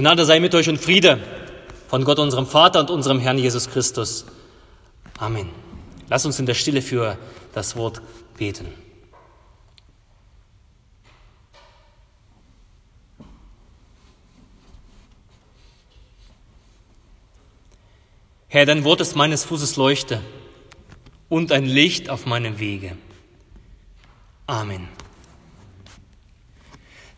[0.00, 1.20] Gnade sei mit euch und Friede
[1.88, 4.24] von Gott, unserem Vater und unserem Herrn Jesus Christus.
[5.18, 5.50] Amen.
[6.08, 7.18] Lass uns in der Stille für
[7.52, 8.00] das Wort
[8.38, 8.66] beten.
[18.48, 20.22] Herr, dein Wort ist meines Fußes Leuchte
[21.28, 22.96] und ein Licht auf meinem Wege.
[24.46, 24.88] Amen.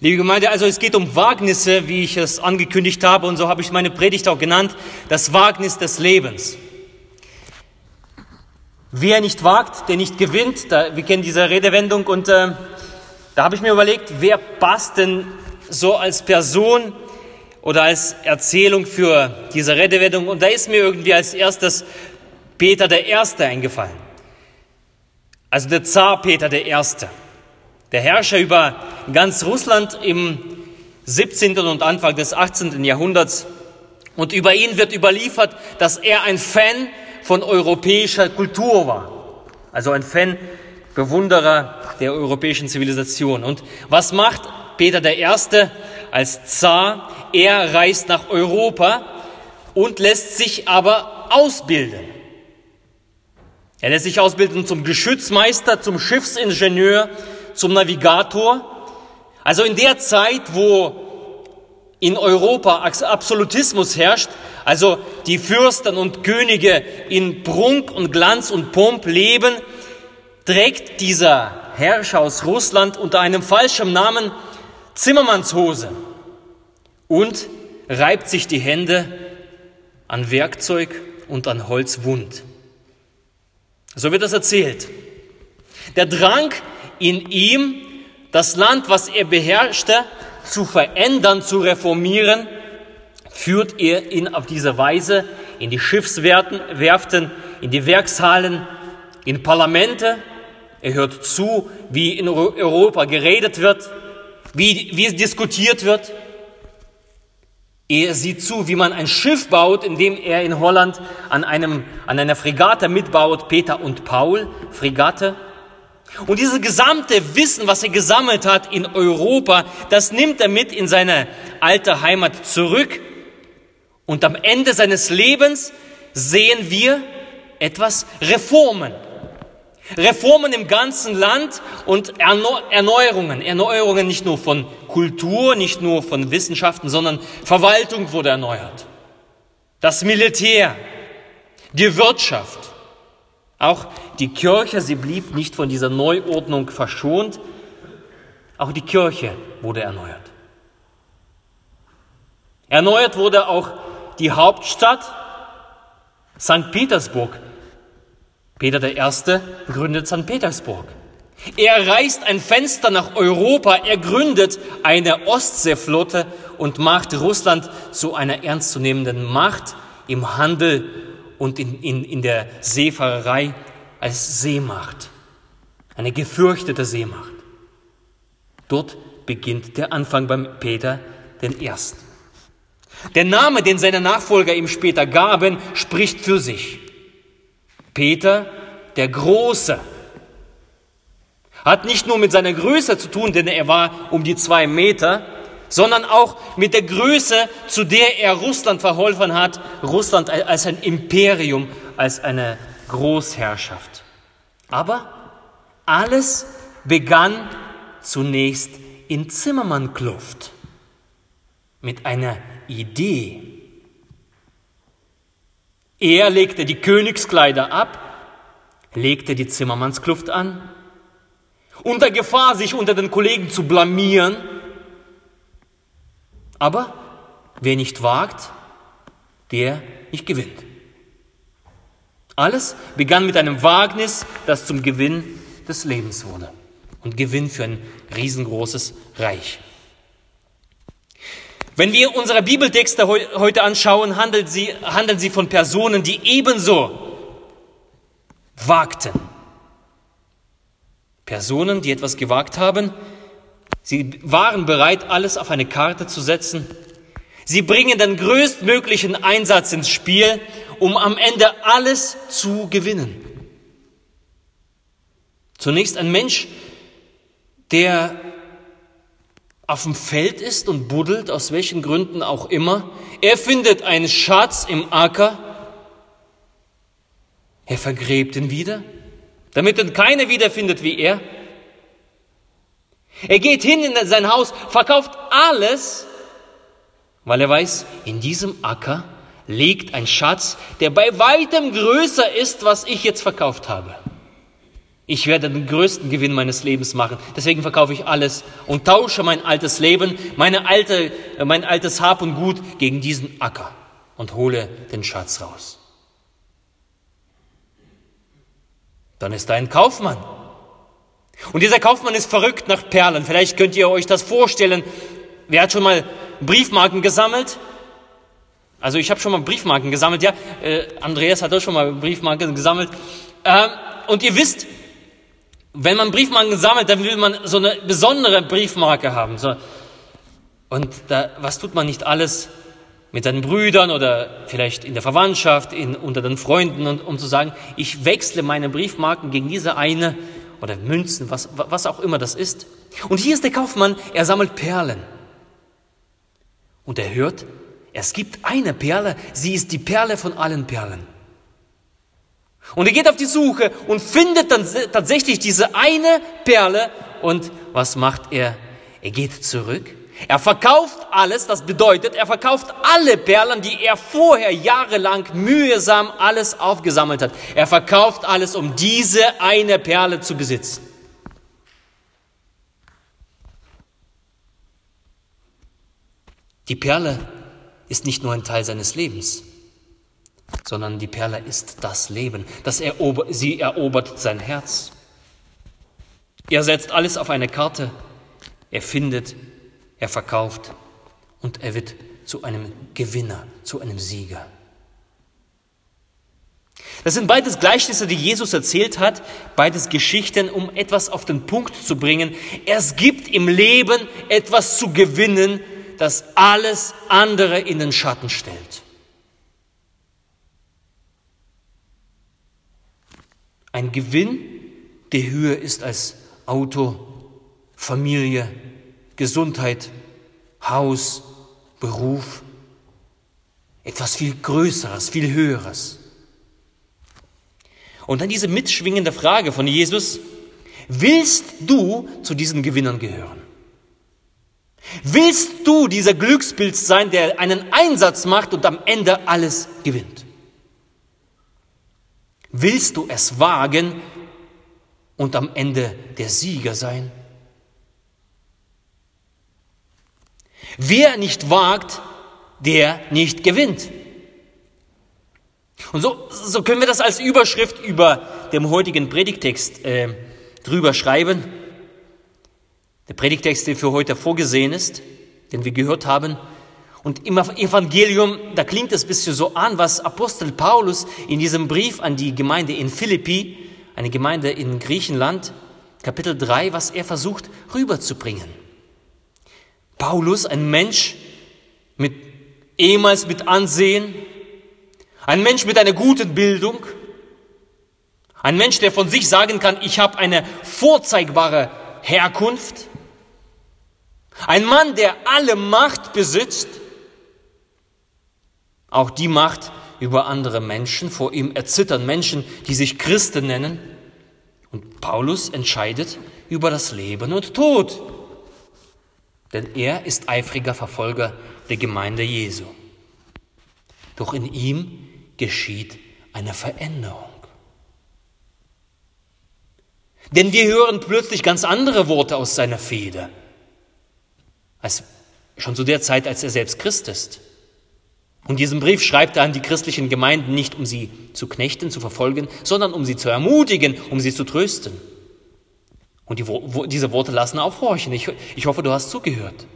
[0.02, 3.60] Liebe Gemeinde, also es geht um Wagnisse, wie ich es angekündigt habe, und so habe
[3.62, 4.74] ich meine Predigt auch genannt,
[5.08, 6.58] das Wagnis des Lebens.
[8.90, 10.72] Wer nicht wagt, der nicht gewinnt.
[10.72, 12.48] Da, wir kennen diese Redewendung und äh,
[13.36, 15.24] da habe ich mir überlegt, wer passt denn
[15.70, 16.92] so als Person
[17.60, 20.26] oder als Erzählung für diese Redewendung.
[20.26, 21.84] Und da ist mir irgendwie als erstes
[22.58, 23.96] Peter der Erste eingefallen.
[25.48, 27.08] Also der Zar Peter der Erste,
[27.92, 28.76] der Herrscher über
[29.12, 30.38] ganz Russland im
[31.04, 31.58] 17.
[31.58, 32.84] und Anfang des 18.
[32.84, 33.46] Jahrhunderts.
[34.16, 36.88] Und über ihn wird überliefert, dass er ein Fan
[37.22, 39.44] von europäischer Kultur war.
[39.72, 40.36] Also ein Fan,
[40.94, 43.44] Bewunderer der europäischen Zivilisation.
[43.44, 44.42] Und was macht
[44.76, 45.70] Peter Erste
[46.10, 47.08] als Zar?
[47.32, 49.06] Er reist nach Europa
[49.74, 52.00] und lässt sich aber ausbilden.
[53.80, 57.08] Er lässt sich ausbilden zum Geschützmeister, zum Schiffsingenieur,
[57.54, 58.88] zum Navigator.
[59.44, 60.94] Also in der Zeit, wo
[62.00, 64.30] in Europa Absolutismus herrscht,
[64.64, 69.54] also die Fürsten und Könige in Prunk und Glanz und Pomp leben,
[70.44, 74.32] trägt dieser Herrscher aus Russland unter einem falschen Namen
[74.94, 75.90] Zimmermannshose
[77.08, 77.46] und
[77.88, 79.06] reibt sich die Hände
[80.08, 82.42] an Werkzeug und an Holz wund.
[83.94, 84.88] So wird das erzählt.
[85.96, 86.52] Der Drang
[87.02, 87.74] in ihm,
[88.30, 89.94] das Land, was er beherrschte,
[90.44, 92.46] zu verändern, zu reformieren,
[93.30, 95.24] führt er ihn auf diese Weise
[95.58, 98.66] in die Schiffswerften, in die Werkshallen,
[99.24, 100.18] in Parlamente.
[100.80, 103.88] Er hört zu, wie in Europa geredet wird,
[104.54, 106.12] wie, wie es diskutiert wird.
[107.88, 112.18] Er sieht zu, wie man ein Schiff baut, indem er in Holland an, einem, an
[112.18, 115.34] einer Fregatte mitbaut, Peter und Paul, Fregatte.
[116.26, 120.86] Und dieses gesamte Wissen, was er gesammelt hat in Europa, das nimmt er mit in
[120.86, 121.26] seine
[121.60, 123.00] alte Heimat zurück
[124.06, 125.72] und am Ende seines Lebens
[126.12, 127.02] sehen wir
[127.58, 128.92] etwas Reformen.
[129.96, 133.42] Reformen im ganzen Land und Erneuerungen.
[133.42, 138.86] Erneuerungen nicht nur von Kultur, nicht nur von Wissenschaften, sondern Verwaltung wurde erneuert.
[139.80, 140.76] Das Militär,
[141.72, 142.70] die Wirtschaft,
[143.58, 143.86] auch
[144.18, 147.40] die Kirche, sie blieb nicht von dieser Neuordnung verschont.
[148.58, 150.20] Auch die Kirche wurde erneuert.
[152.68, 153.72] Erneuert wurde auch
[154.18, 155.00] die Hauptstadt
[156.38, 156.70] St.
[156.72, 157.38] Petersburg.
[158.58, 159.40] Peter I.
[159.66, 160.26] gründet St.
[160.26, 160.86] Petersburg.
[161.56, 166.26] Er reißt ein Fenster nach Europa, er gründet eine Ostseeflotte
[166.58, 169.74] und macht Russland zu einer ernstzunehmenden Macht
[170.06, 170.88] im Handel
[171.38, 173.54] und in, in, in der Seefahrerei
[174.02, 175.10] als Seemacht.
[175.94, 177.32] Eine gefürchtete Seemacht.
[178.68, 178.96] Dort
[179.26, 180.98] beginnt der Anfang beim Peter
[181.40, 181.98] den Ersten.
[183.14, 186.80] Der Name, den seine Nachfolger ihm später gaben, spricht für sich.
[187.94, 188.46] Peter,
[188.96, 189.78] der Große,
[191.64, 195.24] hat nicht nur mit seiner Größe zu tun, denn er war um die zwei Meter,
[195.68, 201.68] sondern auch mit der Größe, zu der er Russland verholfen hat, Russland als ein Imperium,
[201.96, 202.58] als eine
[202.92, 204.04] Großherrschaft.
[204.70, 205.12] Aber
[205.84, 206.46] alles
[206.84, 207.48] begann
[208.00, 208.70] zunächst
[209.08, 210.52] in Zimmermannkluft
[211.80, 212.36] mit einer
[212.68, 213.42] Idee.
[215.98, 217.98] Er legte die Königskleider ab,
[218.94, 220.68] legte die Zimmermannskluft an,
[221.82, 224.36] unter Gefahr, sich unter den Kollegen zu blamieren.
[226.58, 226.94] Aber
[227.60, 228.50] wer nicht wagt,
[229.50, 230.71] der nicht gewinnt.
[232.36, 235.38] Alles begann mit einem Wagnis, das zum Gewinn
[235.68, 236.50] des Lebens wurde
[237.02, 237.82] und Gewinn für ein
[238.14, 239.58] riesengroßes Reich.
[241.76, 247.16] Wenn wir unsere Bibeltexte heute anschauen, handeln sie, handeln sie von Personen, die ebenso
[248.66, 249.12] wagten.
[251.24, 252.92] Personen, die etwas gewagt haben.
[253.82, 256.66] Sie waren bereit, alles auf eine Karte zu setzen.
[257.44, 260.40] Sie bringen den größtmöglichen Einsatz ins Spiel,
[260.82, 263.24] um am Ende alles zu gewinnen.
[265.56, 266.48] Zunächst ein Mensch,
[267.70, 268.20] der
[269.68, 272.90] auf dem Feld ist und buddelt, aus welchen Gründen auch immer.
[273.20, 275.38] Er findet einen Schatz im Acker.
[277.64, 278.82] Er vergräbt ihn wieder,
[279.54, 281.20] damit ihn keiner wiederfindet wie er.
[283.28, 286.08] Er geht hin in sein Haus, verkauft alles,
[287.24, 289.04] weil er weiß, in diesem Acker
[289.52, 293.94] liegt ein Schatz, der bei weitem größer ist, was ich jetzt verkauft habe.
[295.06, 297.18] Ich werde den größten Gewinn meines Lebens machen.
[297.36, 302.22] Deswegen verkaufe ich alles und tausche mein altes Leben, meine alte, äh, mein altes Hab
[302.22, 303.72] und Gut gegen diesen Acker
[304.16, 305.78] und hole den Schatz raus.
[309.18, 310.18] Dann ist da ein Kaufmann.
[311.52, 313.24] Und dieser Kaufmann ist verrückt nach Perlen.
[313.24, 314.84] Vielleicht könnt ihr euch das vorstellen.
[315.48, 316.04] Wer hat schon mal
[316.40, 317.58] Briefmarken gesammelt?
[318.82, 320.32] Also ich habe schon mal Briefmarken gesammelt, ja.
[320.60, 322.90] Äh, Andreas hat auch schon mal Briefmarken gesammelt.
[323.44, 323.70] Ähm,
[324.08, 324.66] und ihr wisst,
[325.72, 329.38] wenn man Briefmarken sammelt, dann will man so eine besondere Briefmarke haben.
[329.38, 329.54] So.
[330.68, 332.48] Und da, was tut man nicht alles
[333.12, 337.26] mit seinen Brüdern oder vielleicht in der Verwandtschaft, in, unter den Freunden, und, um zu
[337.26, 340.18] sagen, ich wechsle meine Briefmarken gegen diese eine
[340.60, 342.66] oder Münzen, was, was auch immer das ist.
[343.08, 344.98] Und hier ist der Kaufmann, er sammelt Perlen.
[346.84, 347.44] Und er hört,
[347.92, 351.06] es gibt eine Perle, sie ist die Perle von allen Perlen.
[352.74, 356.90] Und er geht auf die Suche und findet dann tatsächlich diese eine Perle.
[357.20, 358.56] Und was macht er?
[359.02, 359.94] Er geht zurück.
[360.28, 366.60] Er verkauft alles, das bedeutet, er verkauft alle Perlen, die er vorher jahrelang mühsam alles
[366.60, 367.32] aufgesammelt hat.
[367.54, 370.86] Er verkauft alles, um diese eine Perle zu besitzen.
[376.68, 377.18] Die Perle
[377.92, 379.44] ist nicht nur ein Teil seines Lebens
[380.66, 382.44] sondern die Perle ist das Leben.
[382.64, 384.92] Das erober sie erobert sein Herz.
[386.50, 387.90] Er setzt alles auf eine Karte.
[388.70, 389.34] Er findet,
[389.98, 390.72] er verkauft
[391.40, 391.94] und er wird
[392.24, 394.46] zu einem Gewinner, zu einem Sieger.
[397.04, 399.22] Das sind beides Gleichnisse, die Jesus erzählt hat,
[399.56, 402.34] beides Geschichten, um etwas auf den Punkt zu bringen.
[402.64, 405.60] Es gibt im Leben etwas zu gewinnen,
[405.98, 408.82] das alles andere in den Schatten stellt.
[413.72, 414.38] Ein Gewinn,
[415.12, 416.16] der höher ist als
[416.46, 417.30] Auto,
[417.74, 418.50] Familie,
[419.16, 419.90] Gesundheit,
[420.62, 421.22] Haus,
[421.80, 422.42] Beruf.
[423.84, 425.98] Etwas viel Größeres, viel Höheres.
[428.06, 430.20] Und dann diese mitschwingende Frage von Jesus,
[430.88, 433.41] willst du zu diesen Gewinnern gehören?
[435.04, 440.24] Willst du dieser Glückspilz sein, der einen Einsatz macht und am Ende alles gewinnt?
[442.50, 444.02] Willst du es wagen
[445.16, 447.10] und am Ende der Sieger sein?
[450.76, 452.00] Wer nicht wagt,
[452.60, 453.88] der nicht gewinnt.
[455.92, 460.14] Und so, so können wir das als Überschrift über dem heutigen Predigtext äh,
[460.62, 461.42] drüber schreiben.
[463.12, 465.02] Der Predigtext, der für heute vorgesehen ist,
[465.52, 466.38] den wir gehört haben,
[467.02, 471.68] und im Evangelium, da klingt es ein bisschen so an, was Apostel Paulus in diesem
[471.68, 475.52] Brief an die Gemeinde in Philippi, eine Gemeinde in Griechenland,
[476.02, 478.48] Kapitel 3, was er versucht rüberzubringen.
[479.98, 481.16] Paulus, ein Mensch
[481.98, 482.14] mit
[482.78, 484.14] ehemals mit Ansehen,
[485.26, 486.78] ein Mensch mit einer guten Bildung,
[488.42, 491.70] ein Mensch, der von sich sagen kann, ich habe eine vorzeigbare
[492.00, 492.88] Herkunft,
[494.46, 496.68] ein Mann, der alle Macht besitzt,
[498.90, 501.10] auch die Macht über andere Menschen.
[501.10, 503.78] Vor ihm erzittern Menschen, die sich Christen nennen.
[504.70, 506.18] Und Paulus entscheidet
[506.48, 508.02] über das Leben und Tod.
[509.52, 511.34] Denn er ist eifriger Verfolger
[511.68, 512.64] der Gemeinde Jesu.
[514.16, 515.98] Doch in ihm geschieht
[516.32, 517.28] eine Veränderung.
[520.30, 523.28] Denn wir hören plötzlich ganz andere Worte aus seiner Feder,
[524.82, 525.04] als
[525.56, 527.40] schon zu der Zeit, als er selbst Christ ist.
[528.48, 532.00] Und diesen Brief schreibt er an die christlichen Gemeinden nicht, um sie zu knechten, zu
[532.00, 534.92] verfolgen, sondern um sie zu ermutigen, um sie zu trösten.
[536.24, 538.12] Und die, wo, diese Worte lassen aufhorchen.
[538.12, 539.66] Ich, ich hoffe, du hast zugehört.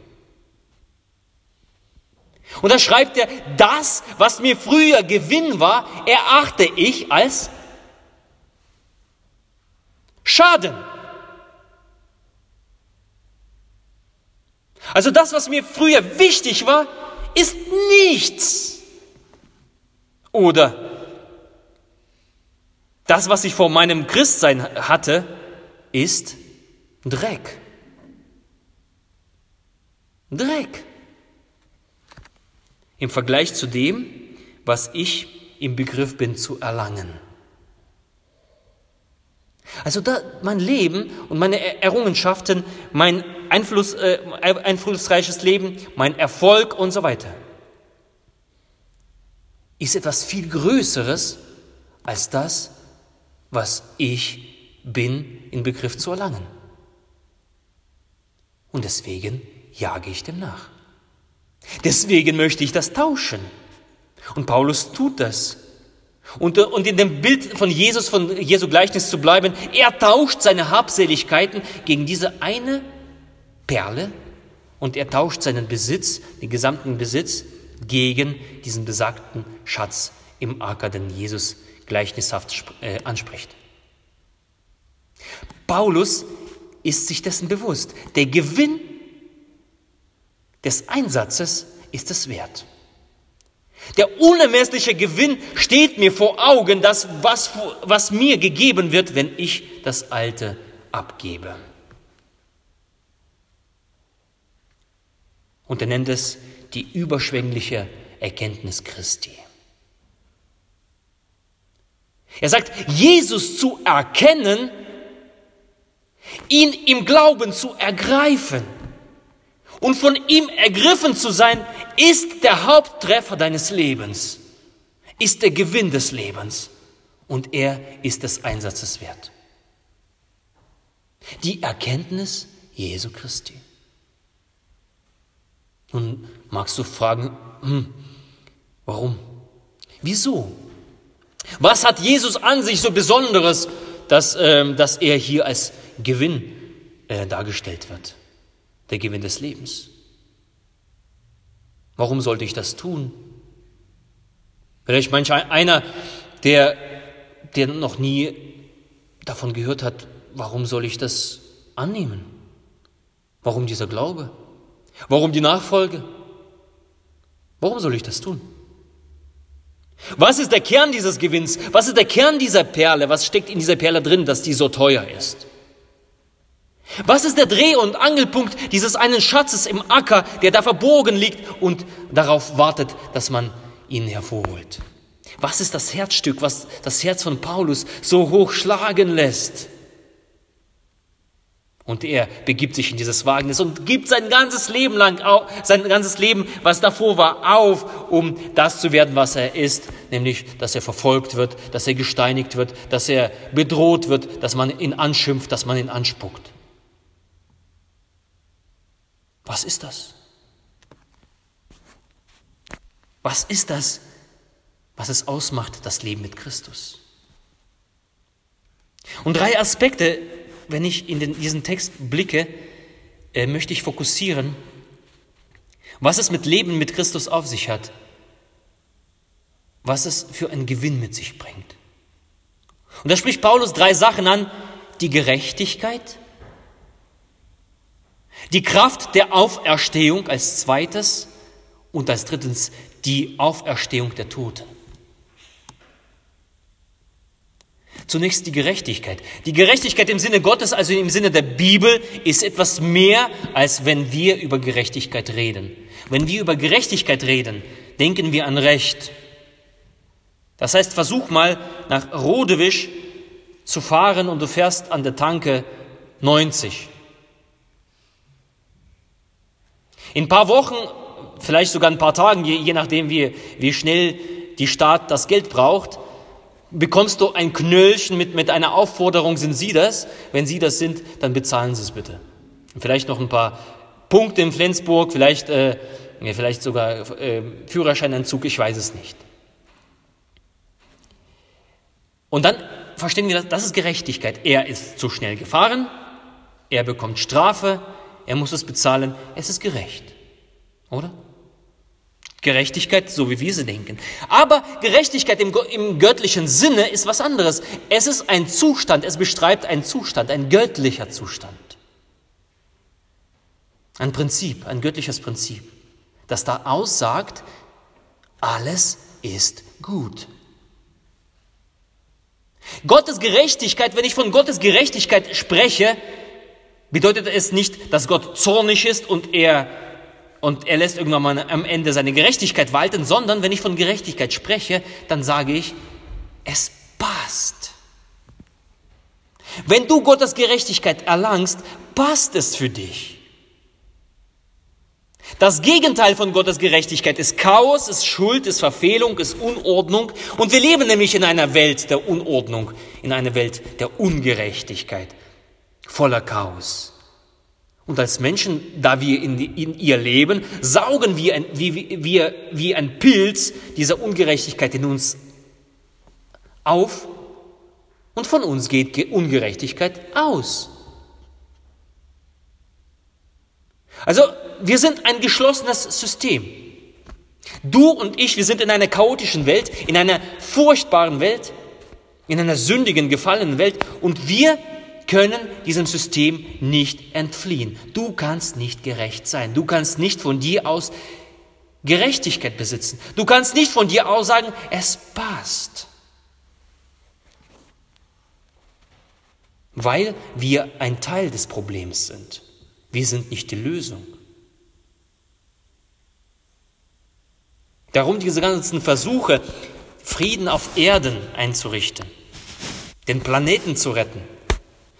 [2.61, 7.49] Und da schreibt er, das, was mir früher Gewinn war, erachte ich als
[10.23, 10.73] Schaden.
[14.93, 16.87] Also das, was mir früher wichtig war,
[17.35, 17.55] ist
[18.09, 18.79] nichts.
[20.31, 20.87] Oder
[23.05, 25.25] das, was ich vor meinem Christsein hatte,
[25.91, 26.35] ist
[27.05, 27.57] Dreck.
[30.29, 30.83] Dreck.
[32.97, 34.05] Im Vergleich zu dem,
[34.65, 37.26] was ich im Begriff bin zu erlangen.
[39.83, 46.91] Also da mein Leben und meine Errungenschaften, mein Einfluss, äh, einflussreiches Leben, mein Erfolg und
[46.91, 47.33] so weiter,
[49.79, 51.37] ist etwas viel Größeres
[52.03, 52.71] als das,
[53.51, 56.45] was ich bin in Begriff zu erlangen.
[58.71, 59.41] Und deswegen
[59.73, 60.69] jage ich dem nach.
[61.83, 63.39] Deswegen möchte ich das tauschen.
[64.35, 65.57] Und Paulus tut das.
[66.39, 70.69] Und, und in dem Bild von Jesus, von Jesu Gleichnis zu bleiben, er tauscht seine
[70.69, 72.81] Habseligkeiten gegen diese eine
[73.65, 74.11] Perle
[74.79, 77.45] und er tauscht seinen Besitz, den gesamten Besitz,
[77.85, 83.55] gegen diesen besagten Schatz im Acker, den Jesus gleichnishaft äh, anspricht.
[85.67, 86.25] Paulus
[86.83, 87.93] ist sich dessen bewusst.
[88.15, 88.79] Der Gewinn
[90.63, 92.65] des Einsatzes ist es wert.
[93.95, 97.51] Der unermessliche Gewinn steht mir vor Augen, das, was,
[97.83, 100.57] was mir gegeben wird, wenn ich das Alte
[100.91, 101.55] abgebe.
[105.67, 106.37] Und er nennt es
[106.73, 107.87] die überschwängliche
[108.19, 109.31] Erkenntnis Christi.
[112.39, 114.69] Er sagt, Jesus zu erkennen,
[116.49, 118.63] ihn im Glauben zu ergreifen
[119.79, 121.65] und von ihm ergriffen zu sein,
[121.97, 124.39] ist der Haupttreffer deines Lebens,
[125.19, 126.69] ist der Gewinn des Lebens
[127.27, 129.31] und er ist des Einsatzes wert.
[131.43, 133.53] Die Erkenntnis Jesu Christi.
[135.91, 137.93] Nun magst du fragen, hm,
[138.85, 139.17] warum?
[140.01, 140.51] Wieso?
[141.59, 143.67] Was hat Jesus an sich so Besonderes,
[144.09, 145.71] dass, äh, dass er hier als
[146.03, 146.53] Gewinn
[147.07, 148.15] äh, dargestellt wird?
[148.89, 149.89] Der Gewinn des Lebens.
[151.95, 153.11] Warum sollte ich das tun?
[154.85, 155.83] Vielleicht manch einer,
[156.43, 156.77] der,
[157.55, 158.35] der noch nie
[159.25, 161.41] davon gehört hat, warum soll ich das
[161.75, 162.23] annehmen?
[163.41, 164.29] Warum dieser Glaube?
[165.09, 166.03] Warum die Nachfolge?
[167.59, 168.39] Warum soll ich das tun?
[170.17, 171.57] Was ist der Kern dieses Gewinns?
[171.71, 173.09] Was ist der Kern dieser Perle?
[173.09, 175.47] Was steckt in dieser Perle drin, dass die so teuer ist?
[177.05, 181.61] Was ist der Dreh- und Angelpunkt dieses einen Schatzes im Acker, der da verborgen liegt
[181.61, 183.51] und darauf wartet, dass man
[183.89, 184.79] ihn hervorholt?
[185.39, 189.67] Was ist das Herzstück, was das Herz von Paulus so hoch schlagen lässt?
[191.83, 195.21] Und er begibt sich in dieses Wagnis und gibt sein ganzes Leben lang,
[195.63, 200.57] sein ganzes Leben, was davor war, auf, um das zu werden, was er ist, nämlich,
[200.57, 204.93] dass er verfolgt wird, dass er gesteinigt wird, dass er bedroht wird, dass man ihn
[204.93, 206.51] anschimpft, dass man ihn anspuckt.
[209.57, 210.13] Was ist das?
[213.23, 214.01] Was ist das,
[214.95, 216.99] was es ausmacht, das Leben mit Christus?
[219.23, 220.19] Und drei Aspekte
[220.67, 222.47] wenn ich in den, diesen Text blicke,
[223.33, 224.55] äh, möchte ich fokussieren,
[225.99, 227.91] was es mit Leben mit Christus auf sich hat,
[229.83, 231.75] was es für einen Gewinn mit sich bringt.
[233.03, 234.51] Und da spricht Paulus drei Sachen an,
[235.01, 236.17] die Gerechtigkeit,
[238.51, 241.27] die Kraft der Auferstehung als zweites
[241.91, 242.71] und als drittens
[243.05, 244.63] die Auferstehung der Toten.
[248.05, 249.21] Zunächst die Gerechtigkeit.
[249.45, 254.13] Die Gerechtigkeit im Sinne Gottes, also im Sinne der Bibel, ist etwas mehr, als wenn
[254.13, 255.71] wir über Gerechtigkeit reden.
[256.09, 257.63] Wenn wir über Gerechtigkeit reden,
[257.99, 259.11] denken wir an Recht.
[260.55, 261.57] Das heißt, versuch mal
[261.89, 262.87] nach Rodewisch
[263.65, 265.65] zu fahren und du fährst an der Tanke
[266.21, 266.87] 90.
[270.13, 270.75] In ein paar Wochen,
[271.39, 274.15] vielleicht sogar ein paar Tagen, je, je nachdem, wie, wie schnell
[274.57, 275.99] die Staat das Geld braucht,
[276.71, 280.07] bekommst du ein Knöllchen mit, mit einer Aufforderung, sind Sie das?
[280.31, 282.19] Wenn Sie das sind, dann bezahlen Sie es bitte.
[282.79, 283.59] Vielleicht noch ein paar
[284.09, 285.77] Punkte in Flensburg, vielleicht, äh,
[286.21, 289.17] vielleicht sogar äh, Führerscheinentzug, ich weiß es nicht.
[292.29, 292.55] Und dann
[292.97, 294.41] verstehen wir, das ist Gerechtigkeit.
[294.43, 295.87] Er ist zu schnell gefahren,
[296.69, 297.81] er bekommt Strafe,
[298.27, 300.03] er muss es bezahlen, es ist gerecht.
[300.91, 301.11] Oder?
[302.41, 303.97] Gerechtigkeit, so wie wir sie denken.
[304.29, 307.63] Aber Gerechtigkeit im, im, göttlichen Sinne ist was anderes.
[307.89, 311.57] Es ist ein Zustand, es beschreibt einen Zustand, ein göttlicher Zustand.
[313.97, 315.63] Ein Prinzip, ein göttliches Prinzip,
[316.27, 317.43] das da aussagt,
[318.39, 320.27] alles ist gut.
[322.85, 325.97] Gottes Gerechtigkeit, wenn ich von Gottes Gerechtigkeit spreche,
[326.91, 329.67] bedeutet es nicht, dass Gott zornig ist und er
[330.39, 334.31] und er lässt irgendwann mal am Ende seine Gerechtigkeit walten, sondern wenn ich von Gerechtigkeit
[334.33, 335.73] spreche, dann sage ich,
[336.43, 337.71] es passt.
[339.65, 341.59] Wenn du Gottes Gerechtigkeit erlangst,
[341.95, 343.17] passt es für dich.
[345.39, 350.11] Das Gegenteil von Gottes Gerechtigkeit ist Chaos, ist Schuld, ist Verfehlung, ist Unordnung.
[350.37, 355.09] Und wir leben nämlich in einer Welt der Unordnung, in einer Welt der Ungerechtigkeit,
[355.87, 356.93] voller Chaos.
[357.87, 362.75] Und als Menschen, da wir in, in ihr leben, saugen wir, ein, wie, wie, wie
[362.75, 365.17] ein Pilz dieser Ungerechtigkeit in uns
[366.65, 367.07] auf
[368.13, 370.69] und von uns geht Ungerechtigkeit aus.
[374.05, 374.23] Also
[374.61, 376.45] wir sind ein geschlossenes System.
[377.63, 381.53] Du und ich, wir sind in einer chaotischen Welt, in einer furchtbaren Welt,
[382.27, 384.57] in einer sündigen, gefallenen Welt und wir
[385.07, 387.79] können diesem System nicht entfliehen.
[387.93, 389.53] Du kannst nicht gerecht sein.
[389.53, 390.91] Du kannst nicht von dir aus
[391.83, 392.99] Gerechtigkeit besitzen.
[393.15, 395.87] Du kannst nicht von dir aus sagen, es passt.
[399.73, 402.41] Weil wir ein Teil des Problems sind.
[402.91, 404.05] Wir sind nicht die Lösung.
[407.93, 409.41] Darum diese ganzen Versuche,
[410.03, 412.05] Frieden auf Erden einzurichten,
[413.07, 414.21] den Planeten zu retten,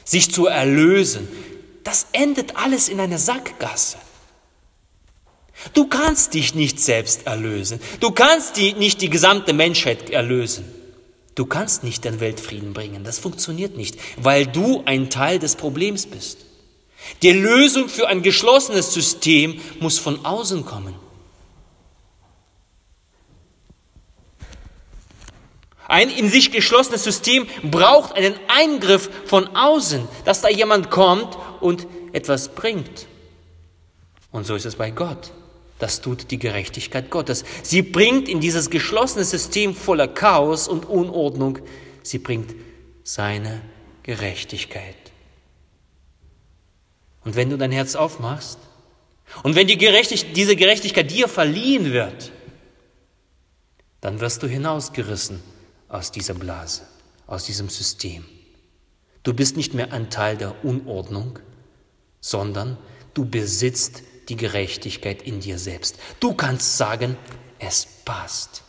[0.07, 1.27] sich zu erlösen,
[1.83, 3.97] das endet alles in einer Sackgasse.
[5.73, 7.81] Du kannst dich nicht selbst erlösen.
[7.99, 10.65] Du kannst die, nicht die gesamte Menschheit erlösen.
[11.35, 13.03] Du kannst nicht den Weltfrieden bringen.
[13.03, 16.39] Das funktioniert nicht, weil du ein Teil des Problems bist.
[17.21, 20.95] Die Lösung für ein geschlossenes System muss von außen kommen.
[25.87, 31.87] Ein in sich geschlossenes System braucht einen Eingriff von außen, dass da jemand kommt und
[32.11, 33.07] etwas bringt.
[34.31, 35.31] Und so ist es bei Gott.
[35.79, 37.45] Das tut die Gerechtigkeit Gottes.
[37.63, 41.59] Sie bringt in dieses geschlossene System voller Chaos und Unordnung,
[42.03, 42.53] sie bringt
[43.03, 43.61] seine
[44.03, 44.95] Gerechtigkeit.
[47.23, 48.59] Und wenn du dein Herz aufmachst
[49.43, 52.31] und wenn die Gerechtig diese Gerechtigkeit dir verliehen wird,
[54.01, 55.41] dann wirst du hinausgerissen
[55.89, 56.83] aus dieser Blase,
[57.25, 58.25] aus diesem System.
[59.23, 61.39] Du bist nicht mehr ein Teil der Unordnung,
[62.21, 62.77] sondern
[63.13, 65.97] du besitzt die Gerechtigkeit in dir selbst.
[66.19, 67.17] Du kannst sagen,
[67.59, 68.63] es passt.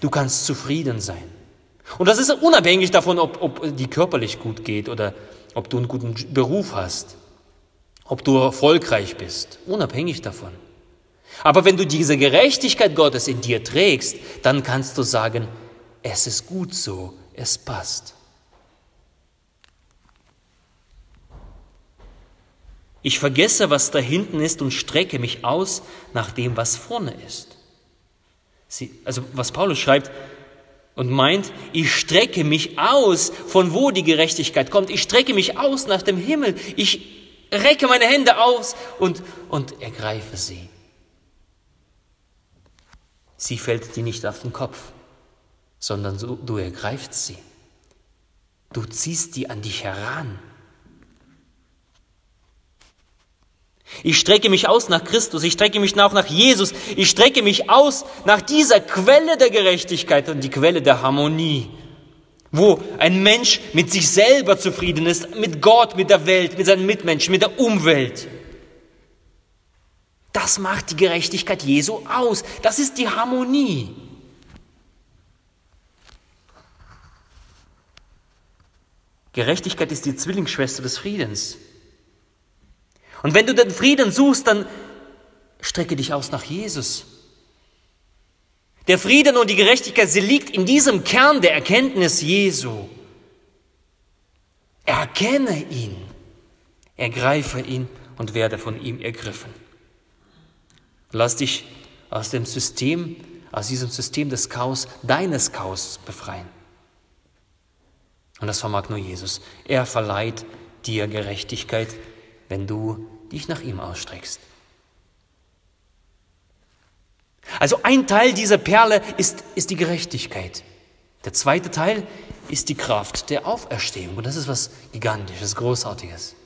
[0.00, 1.24] Du kannst zufrieden sein.
[1.98, 5.14] Und das ist unabhängig davon, ob, ob die körperlich gut geht oder
[5.54, 7.16] ob du einen guten Beruf hast,
[8.04, 10.52] ob du erfolgreich bist, unabhängig davon.
[11.44, 15.48] Aber wenn du diese Gerechtigkeit Gottes in dir trägst, dann kannst du sagen,
[16.02, 18.14] es ist gut so, es passt.
[23.02, 27.56] Ich vergesse, was da hinten ist und strecke mich aus nach dem, was vorne ist.
[28.66, 30.10] Sie, also was Paulus schreibt
[30.94, 34.90] und meint, ich strecke mich aus, von wo die Gerechtigkeit kommt.
[34.90, 36.56] Ich strecke mich aus nach dem Himmel.
[36.76, 37.00] Ich
[37.52, 40.68] recke meine Hände aus und, und ergreife sie.
[43.38, 44.76] Sie fällt dir nicht auf den Kopf,
[45.78, 47.38] sondern du, du ergreifst sie.
[48.72, 50.38] Du ziehst die an dich heran.
[54.02, 57.70] Ich strecke mich aus nach Christus, ich strecke mich auch nach Jesus, ich strecke mich
[57.70, 61.70] aus nach dieser Quelle der Gerechtigkeit und die Quelle der Harmonie,
[62.50, 66.86] wo ein Mensch mit sich selber zufrieden ist, mit Gott, mit der Welt, mit seinen
[66.86, 68.28] Mitmenschen, mit der Umwelt.
[70.40, 72.44] Das macht die Gerechtigkeit Jesu aus.
[72.62, 73.92] Das ist die Harmonie.
[79.32, 81.56] Gerechtigkeit ist die Zwillingsschwester des Friedens.
[83.24, 84.64] Und wenn du den Frieden suchst, dann
[85.60, 87.04] strecke dich aus nach Jesus.
[88.86, 92.88] Der Frieden und die Gerechtigkeit, sie liegt in diesem Kern der Erkenntnis Jesu.
[94.84, 95.96] Erkenne ihn,
[96.96, 99.67] ergreife ihn und werde von ihm ergriffen.
[101.12, 101.64] Lass dich
[102.10, 103.16] aus dem System,
[103.52, 106.46] aus diesem System des Chaos, deines Chaos befreien.
[108.40, 109.40] Und das vermag nur Jesus.
[109.66, 110.44] Er verleiht
[110.86, 111.88] dir Gerechtigkeit,
[112.48, 114.40] wenn du dich nach ihm ausstreckst.
[117.58, 120.62] Also ein Teil dieser Perle ist, ist die Gerechtigkeit.
[121.24, 122.06] Der zweite Teil
[122.48, 124.16] ist die Kraft der Auferstehung.
[124.16, 126.36] Und das ist was Gigantisches, Großartiges.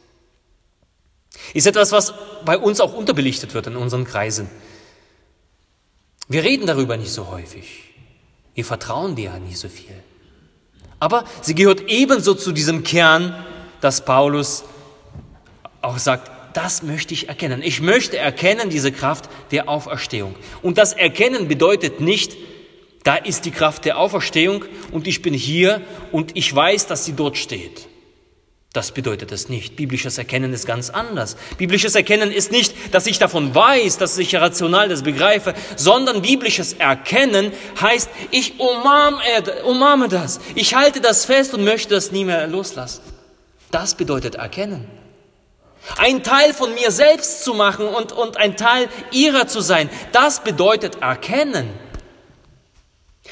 [1.55, 2.15] Ist etwas, was
[2.45, 4.49] bei uns auch unterbelichtet wird in unseren Kreisen.
[6.29, 7.95] Wir reden darüber nicht so häufig.
[8.55, 9.95] Wir vertrauen dir ja nicht so viel.
[10.99, 13.35] Aber sie gehört ebenso zu diesem Kern,
[13.81, 14.65] dass Paulus
[15.81, 17.63] auch sagt, das möchte ich erkennen.
[17.63, 20.35] Ich möchte erkennen diese Kraft der Auferstehung.
[20.61, 22.37] Und das Erkennen bedeutet nicht,
[23.05, 25.81] da ist die Kraft der Auferstehung und ich bin hier
[26.13, 27.89] und ich weiß, dass sie dort steht.
[28.73, 29.77] Das bedeutet es nicht.
[29.77, 31.37] Biblisches Erkennen ist ganz anders.
[31.59, 36.73] Biblisches Erkennen ist nicht, dass ich davon weiß, dass ich rational das begreife, sondern biblisches
[36.73, 39.19] Erkennen heißt, ich umarme,
[39.65, 40.41] umarme das.
[40.55, 43.03] Ich halte das fest und möchte das nie mehr loslassen.
[43.71, 44.89] Das bedeutet Erkennen.
[45.99, 50.43] Ein Teil von mir selbst zu machen und, und ein Teil ihrer zu sein, das
[50.43, 51.69] bedeutet Erkennen.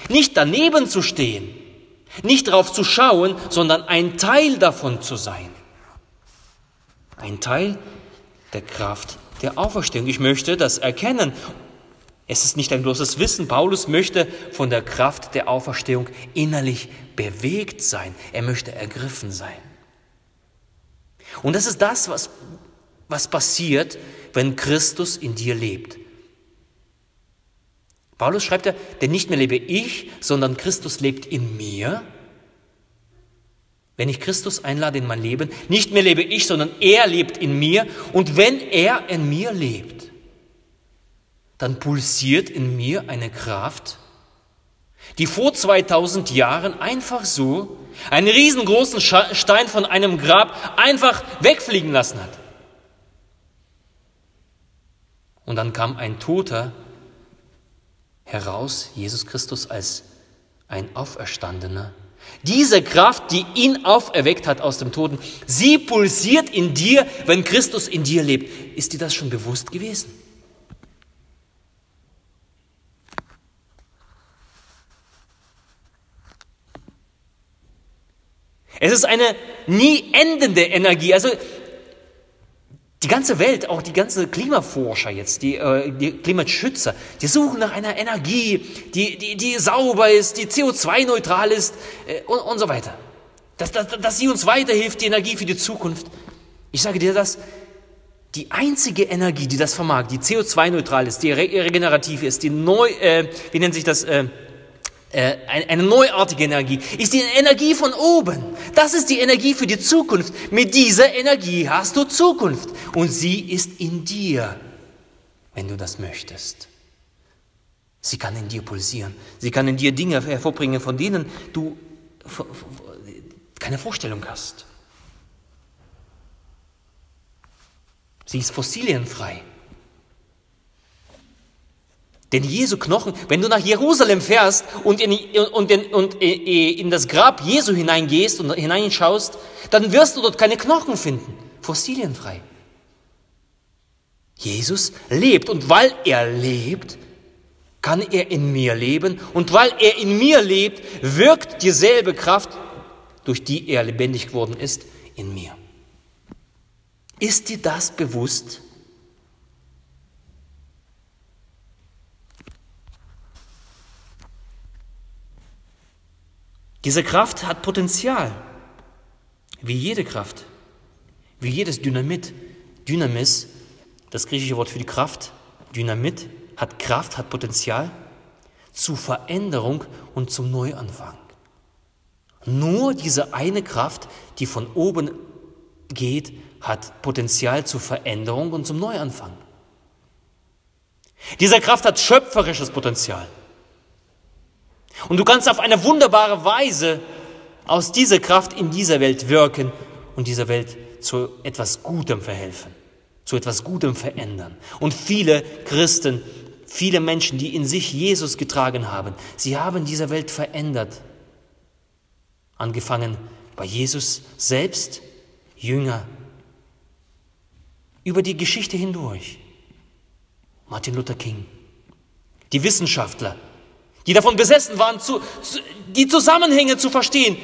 [0.08, 1.59] Nicht daneben zu stehen,
[2.22, 5.50] nicht darauf zu schauen, sondern ein Teil davon zu sein.
[7.16, 7.78] Ein Teil
[8.52, 10.06] der Kraft der Auferstehung.
[10.06, 11.32] Ich möchte das erkennen.
[12.26, 13.48] Es ist nicht ein bloßes Wissen.
[13.48, 18.14] Paulus möchte von der Kraft der Auferstehung innerlich bewegt sein.
[18.32, 19.56] Er möchte ergriffen sein.
[21.42, 22.30] Und das ist das, was,
[23.08, 23.98] was passiert,
[24.32, 25.98] wenn Christus in dir lebt.
[28.20, 32.02] Paulus schreibt ja, denn nicht mehr lebe ich, sondern Christus lebt in mir.
[33.96, 37.58] Wenn ich Christus einlade in mein Leben, nicht mehr lebe ich, sondern er lebt in
[37.58, 37.86] mir.
[38.12, 40.10] Und wenn er in mir lebt,
[41.56, 43.96] dann pulsiert in mir eine Kraft,
[45.16, 47.78] die vor 2000 Jahren einfach so
[48.10, 52.38] einen riesengroßen Stein von einem Grab einfach wegfliegen lassen hat.
[55.46, 56.72] Und dann kam ein Toter
[58.32, 60.04] heraus, Jesus Christus als
[60.68, 61.92] ein Auferstandener.
[62.42, 67.88] Diese Kraft, die ihn auferweckt hat aus dem Toten, sie pulsiert in dir, wenn Christus
[67.88, 68.76] in dir lebt.
[68.76, 70.10] Ist dir das schon bewusst gewesen?
[78.82, 81.12] Es ist eine nie endende Energie.
[81.12, 81.28] Also
[83.02, 87.72] die ganze Welt, auch die ganze Klimaforscher jetzt, die, äh, die Klimaschützer, die suchen nach
[87.72, 88.58] einer Energie,
[88.94, 91.74] die, die, die sauber ist, die CO2-neutral ist
[92.06, 92.94] äh, und, und so weiter.
[93.56, 96.06] Dass, dass, dass sie uns weiterhilft, die Energie für die Zukunft.
[96.72, 97.38] Ich sage dir das,
[98.34, 103.28] die einzige Energie, die das vermag, die CO2-neutral ist, die regenerativ ist, die neu, äh,
[103.50, 104.26] wie nennt sich das, äh,
[105.12, 108.42] äh, eine neuartige Energie, ist die Energie von oben.
[108.74, 110.52] Das ist die Energie für die Zukunft.
[110.52, 114.58] Mit dieser Energie hast du Zukunft und sie ist in dir,
[115.54, 116.68] wenn du das möchtest.
[118.00, 119.14] Sie kann in dir pulsieren.
[119.38, 121.76] Sie kann in dir Dinge hervorbringen, von denen du
[123.58, 124.64] keine Vorstellung hast.
[128.26, 129.42] Sie ist fossilienfrei.
[132.32, 135.12] Denn Jesu Knochen, wenn du nach Jerusalem fährst und in,
[135.52, 139.36] und in, und in das Grab Jesu hineingehst und hineinschaust,
[139.70, 142.40] dann wirst du dort keine Knochen finden, fossilienfrei.
[144.36, 146.98] Jesus lebt und weil er lebt,
[147.82, 152.50] kann er in mir leben und weil er in mir lebt, wirkt dieselbe Kraft,
[153.24, 154.82] durch die er lebendig geworden ist,
[155.16, 155.56] in mir.
[157.18, 158.62] Ist dir das bewusst?
[166.84, 168.32] Diese Kraft hat Potenzial,
[169.60, 170.46] wie jede Kraft,
[171.38, 172.32] wie jedes Dynamit.
[172.88, 173.46] Dynamis,
[174.10, 175.32] das griechische Wort für die Kraft,
[175.76, 177.90] Dynamit, hat Kraft, hat Potenzial
[178.72, 181.16] zu Veränderung und zum Neuanfang.
[182.46, 185.10] Nur diese eine Kraft, die von oben
[185.88, 189.32] geht, hat Potenzial zur Veränderung und zum Neuanfang.
[191.38, 193.26] Diese Kraft hat schöpferisches Potenzial.
[195.08, 197.00] Und du kannst auf eine wunderbare Weise
[197.66, 199.72] aus dieser Kraft in dieser Welt wirken
[200.16, 202.74] und dieser Welt zu etwas Gutem verhelfen,
[203.24, 204.56] zu etwas Gutem verändern.
[204.80, 206.22] Und viele Christen,
[206.66, 211.00] viele Menschen, die in sich Jesus getragen haben, sie haben diese Welt verändert.
[212.58, 213.16] Angefangen
[213.56, 215.00] bei Jesus selbst,
[215.56, 216.06] Jünger,
[218.04, 219.38] über die Geschichte hindurch.
[220.68, 221.46] Martin Luther King,
[222.52, 223.36] die Wissenschaftler,
[224.06, 227.36] die davon besessen waren, zu, zu, die Zusammenhänge zu verstehen.